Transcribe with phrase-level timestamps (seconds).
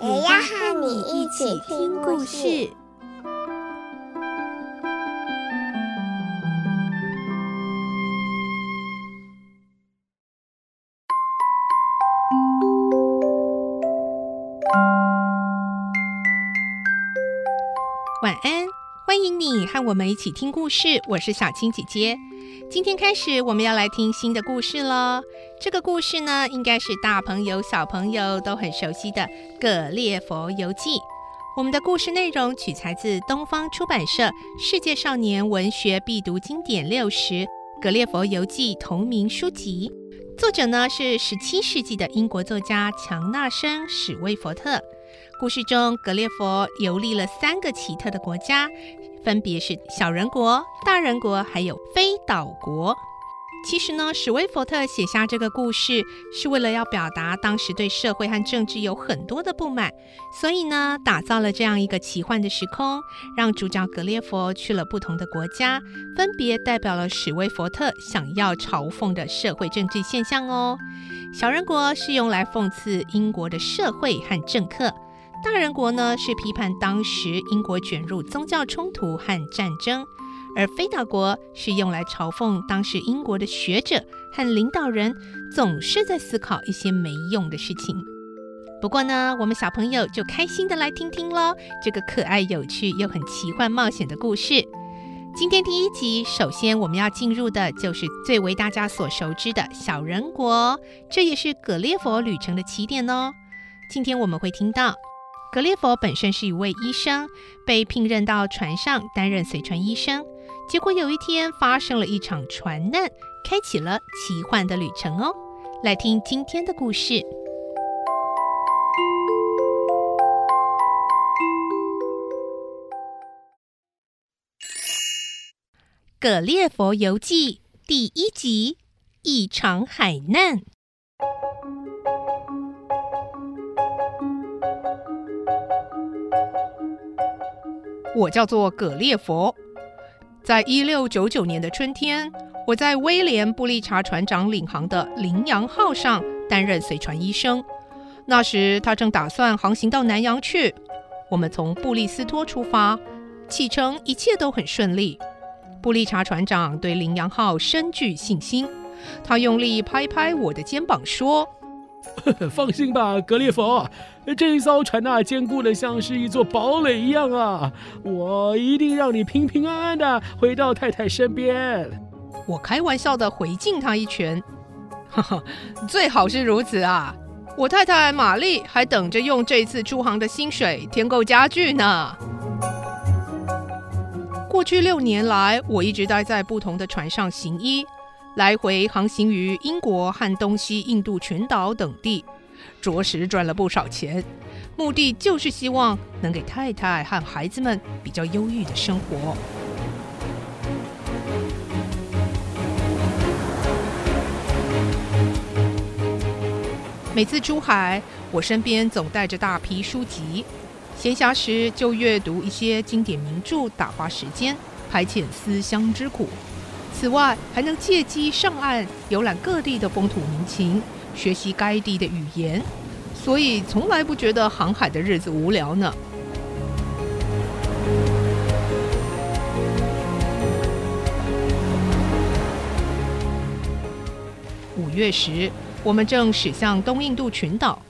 [0.00, 2.70] 也要和你一起听故事。
[18.22, 18.66] 晚安，
[19.08, 21.00] 欢迎你和我们一起听故事。
[21.08, 22.18] 我是小青姐姐。
[22.70, 25.22] 今天开始，我们要来听新的故事喽。
[25.58, 29.22] 这个故事呢，应该是大朋友、小朋友都很熟悉的
[29.58, 30.90] 《葛列佛游记》。
[31.56, 34.24] 我们的故事内容取材自东方出版社
[34.60, 37.32] 《世界少年文学必读经典六十·
[37.80, 39.90] 葛列佛游记》同名书籍。
[40.36, 44.78] 作者呢是十七世纪的英国作家强纳森·史威佛特。
[45.38, 48.68] 故事中，格列佛游历了三个奇特的国家，
[49.24, 52.96] 分别是小人国、大人国，还有飞岛国。
[53.64, 59.92] 其实呢，史威佛特写下这个故事是为了要表达当时对社会和政治有很多的不满，
[60.40, 63.00] 所以呢，打造了这样一个奇幻的时空，
[63.36, 65.80] 让主角格列佛去了不同的国家，
[66.16, 70.76] 分别代表了史威佛特想要嘲讽的社会政治现象哦。
[71.32, 74.92] 小人国是用来讽刺英国的社会和政客。
[75.44, 80.04] 大人国呢，是批判当时英国卷入宗教冲突和战争，
[80.56, 85.14] 而飞岛国是用来嘲讽当时英国的学者和领导人
[85.54, 87.96] 总是在思考一些没用的事情。
[88.80, 94.64] 不过呢，我们小朋友就开心的来听听喽，这个可爱、有趣又很奇幻冒险的故事。
[95.36, 100.78] 今天第一集，首先我们要进入的就是最为大家所熟知的小人国，
[101.08, 103.32] 这也是葛列佛旅程的起点哦。
[103.88, 104.94] 今天我们会听到。
[105.50, 107.26] 格列佛本身是一位医生，
[107.66, 110.24] 被聘任到船上担任随船医生。
[110.68, 113.08] 结果有一天发生了一场船难，
[113.44, 115.34] 开启了奇幻的旅程哦。
[115.82, 117.14] 来听今天的故事，
[126.20, 127.54] 《葛列佛游记》
[127.86, 128.76] 第一集：
[129.22, 130.60] 一场海难。
[138.18, 139.54] 我叫做葛列佛，
[140.42, 142.28] 在一六九九年的春天，
[142.66, 147.62] 我在威廉·布利查船长领航的羚羊号上担任随船医生。
[148.26, 150.74] 那时他正打算航行到南洋去。
[151.30, 152.98] 我们从布利斯托出发，
[153.46, 155.16] 启程一切都很顺利。
[155.80, 158.66] 布利查船长对羚羊号深具信心，
[159.22, 161.48] 他用力拍拍我的肩膀说。
[162.50, 163.88] 放心吧，格列佛，
[164.36, 167.72] 这一艘船呐，坚固的像是一座堡垒一样啊！
[168.02, 171.88] 我一定让你平平安安的回到太太身边。
[172.46, 174.42] 我开玩笑的回敬他一拳，
[175.10, 175.42] 哈哈，
[175.88, 177.14] 最好是如此啊！
[177.56, 182.16] 我太太玛丽还等着用这次出航的薪水添购家具呢。
[184.48, 187.84] 过去六年来，我一直待在不同的船上行医。
[188.38, 192.24] 来回航行于英国和东西印度群岛等地，
[192.80, 194.22] 着实赚了不少钱。
[194.76, 199.36] 目的就是希望能给太太和孩子们比较优裕的生活。
[207.12, 208.00] 每次出海，
[208.30, 210.44] 我身边总带着大批书籍，
[210.96, 214.56] 闲暇时就阅读一些经典名著，打发时间，
[214.88, 216.28] 排遣思乡之苦。
[217.00, 220.82] 此外，还能借机上岸游览各地的风土民情，
[221.14, 222.60] 学习该地的语言，
[223.14, 225.94] 所以从来不觉得航海的日子无聊呢。
[234.76, 235.48] 五月时，
[235.84, 237.80] 我们正驶向东印度群岛。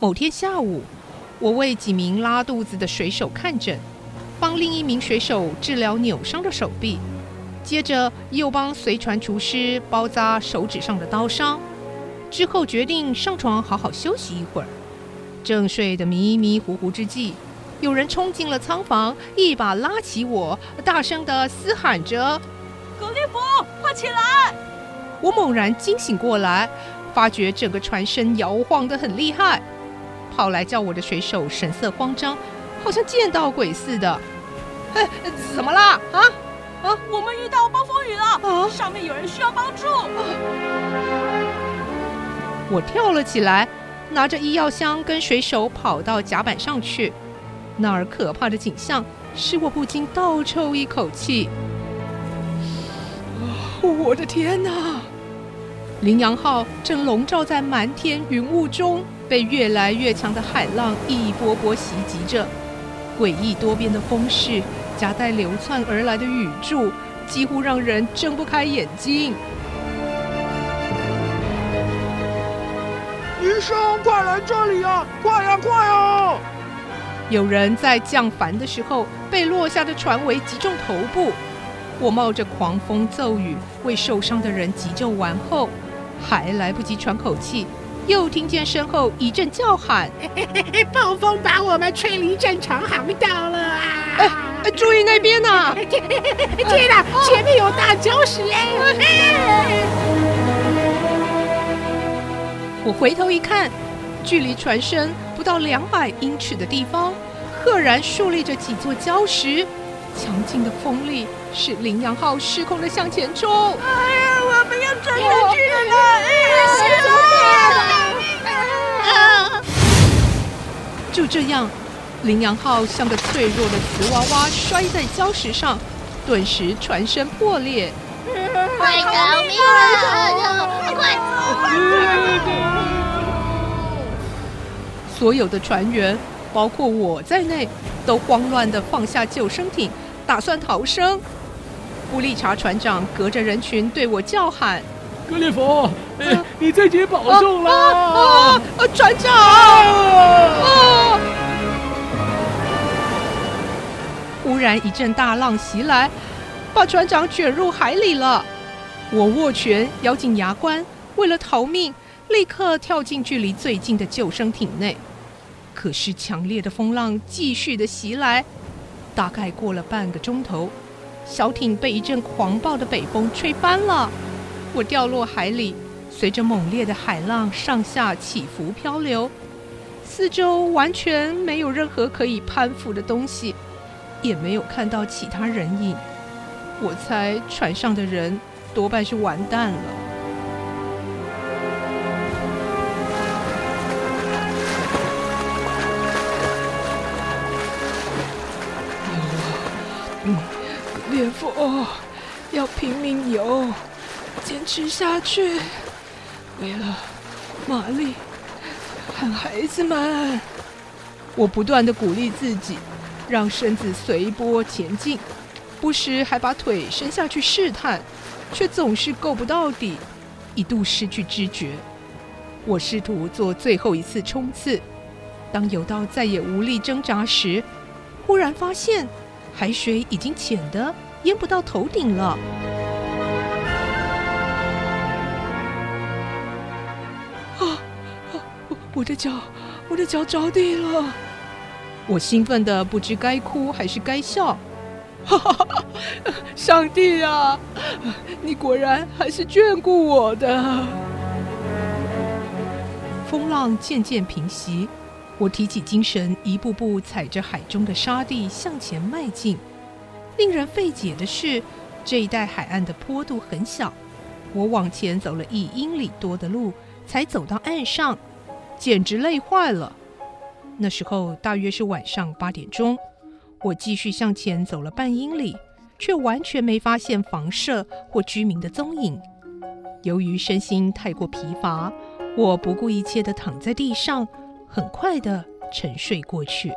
[0.00, 0.82] 某天下午，
[1.38, 3.78] 我为几名拉肚子的水手看诊，
[4.40, 6.98] 帮另一名水手治疗扭伤的手臂。
[7.62, 11.60] 接着又帮随船厨师包扎手指上的刀伤，
[12.30, 14.66] 之后决定上床好好休息一会儿。
[15.44, 17.32] 正睡得迷迷糊糊之际，
[17.80, 22.40] 有人冲进了仓房，一把拉起我，大声地嘶喊着
[22.98, 23.40] ：“葛列佛，
[23.80, 24.54] 快起来！”
[25.20, 26.68] 我猛然惊醒过来，
[27.14, 29.62] 发觉整个船身摇晃得很厉害。
[30.36, 32.36] 跑来叫我的水手神色慌张，
[32.82, 34.20] 好像见到鬼似的。
[35.54, 36.00] 怎么啦？
[36.12, 36.22] 啊
[36.82, 36.98] 啊！
[37.10, 39.86] 我们遇到暴风雨了，啊，上面有人需要帮助。
[39.86, 40.08] 啊，
[42.70, 43.68] 我跳了起来，
[44.10, 47.12] 拿着医药箱跟水手跑到甲板上去。
[47.76, 51.48] 那儿可怕的景象使我不禁倒抽一口气。
[53.82, 55.00] 我的天哪！
[56.02, 62.46] 羚羊号正笼罩在满天云雾中，被越来越强的海浪一波波袭击着。
[63.20, 64.60] 诡异多变的风势
[65.02, 66.92] 夹带流窜而来的雨柱，
[67.26, 69.34] 几乎让人睁不开眼睛。
[73.42, 75.04] 医生，快来这里啊！
[75.20, 76.38] 快呀，快呀！
[77.30, 81.32] 有人在降帆的时候被落下的船桅击中头部。
[81.98, 85.68] 我冒着狂风骤雨为受伤的人急救完后，
[86.24, 87.66] 还来不及喘口气，
[88.06, 90.08] 又听见身后一阵叫喊
[90.94, 95.76] ：“暴风把我们吹离战场航道了啊！”注意那边呐、啊！
[95.88, 96.02] 天
[96.88, 98.68] 哪，前面有大礁石哎！
[102.84, 103.70] 我回头一看，
[104.24, 107.12] 距离船身不到两百英尺的地方，
[107.64, 109.66] 赫然竖立着几座礁石。
[110.14, 113.50] 强劲的风力使羚羊号失控的向前冲。
[113.50, 115.24] 哎呀，我们要撞下
[115.54, 115.96] 去了！
[118.44, 118.52] 哎
[119.14, 119.62] 呀，
[121.12, 121.66] 就这样，
[122.24, 125.78] 羚羊号像个脆弱的瓷娃娃摔在礁石上，
[126.26, 127.92] 顿时船身破裂。
[128.78, 129.08] 快救
[129.48, 130.68] 命啊！
[130.94, 131.18] 快！
[135.18, 136.16] 所有的船员，
[136.52, 137.68] 包括我在内，
[138.06, 139.90] 都慌乱地放下救生艇。
[140.24, 141.20] 打算逃生，
[142.12, 144.80] 布利查船长隔着人群对我叫喊
[145.28, 145.90] ：“格列佛，
[146.20, 148.86] 哎，你自己保重啦！”啊啊！
[148.94, 149.32] 船长！
[149.34, 151.18] 啊！
[154.52, 156.10] 忽然一阵大浪袭来，
[156.74, 158.44] 把船长卷入海里了。
[159.10, 160.84] 我握拳，咬紧牙关，
[161.16, 161.94] 为了逃命，
[162.28, 164.94] 立刻跳进距离最近的救生艇内。
[165.74, 168.44] 可是强烈的风浪继续的袭来。
[169.14, 170.68] 大概过了半个钟头，
[171.24, 174.10] 小艇被一阵狂暴的北风吹翻了，
[174.74, 175.74] 我掉落海里，
[176.10, 179.30] 随着猛烈的海浪上下起伏漂流，
[180.04, 183.54] 四周完全没有任何可以攀附的东西，
[184.22, 185.94] 也没有看到其他人影。
[186.80, 188.40] 我猜船上的人
[188.74, 189.78] 多半是完蛋了。
[201.10, 201.52] 列夫，
[202.52, 203.66] 要拼命游，
[204.44, 205.60] 坚持下去，
[206.60, 206.96] 为了
[207.66, 208.14] 玛丽
[209.14, 210.40] 和孩子们。
[211.36, 212.78] 我不断地鼓励自己，
[213.32, 215.18] 让身子随波前进，
[215.80, 217.98] 不时还把腿伸下去试探，
[218.52, 219.96] 却总是够不到底，
[220.54, 221.70] 一度失去知觉。
[222.66, 224.78] 我试图做最后一次冲刺，
[225.50, 227.64] 当游到再也无力挣扎时，
[228.26, 229.08] 忽然发现。
[229.54, 232.38] 海水已经浅得淹不到头顶了。
[237.58, 238.34] 啊啊！
[238.68, 239.30] 我我的脚，
[239.88, 241.02] 我的脚着地了。
[242.06, 244.56] 我兴奋的不知该哭还是该笑。
[245.24, 245.76] 哈哈哈！
[246.56, 247.58] 上帝啊，
[248.42, 250.84] 你果然还是眷顾我的。
[253.30, 254.88] 风浪渐渐平息。
[255.38, 259.56] 我提起精神，一步步踩着海中的沙地向前迈进。
[260.36, 261.62] 令人费解的是，
[262.04, 263.92] 这一带海岸的坡度很小，
[264.52, 266.72] 我往前走了一英里多的路
[267.06, 268.18] 才走到岸上，
[268.78, 269.92] 简直累坏了。
[270.78, 272.96] 那时候大约是晚上八点钟，
[273.62, 275.56] 我继续向前走了半英里，
[275.98, 279.20] 却完全没发现房舍或居民的踪影。
[280.02, 281.92] 由于身心太过疲乏，
[282.36, 284.26] 我不顾一切地躺在地上。
[284.74, 286.72] 很快的沉睡过去。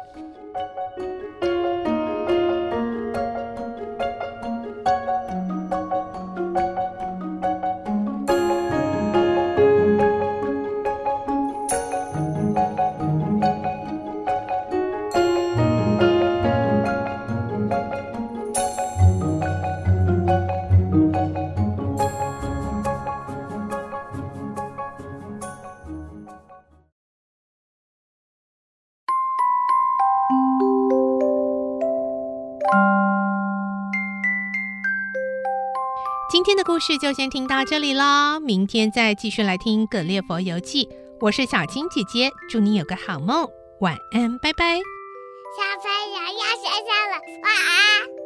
[36.36, 40.84] 今天的故事就先听到这里喽，明天再继续来听《格列佛游记》。
[41.22, 43.48] 我是小青姐姐，祝你有个好梦，
[43.80, 44.75] 晚安，拜拜。
[44.75, 48.25] 小朋友要睡觉了，晚安。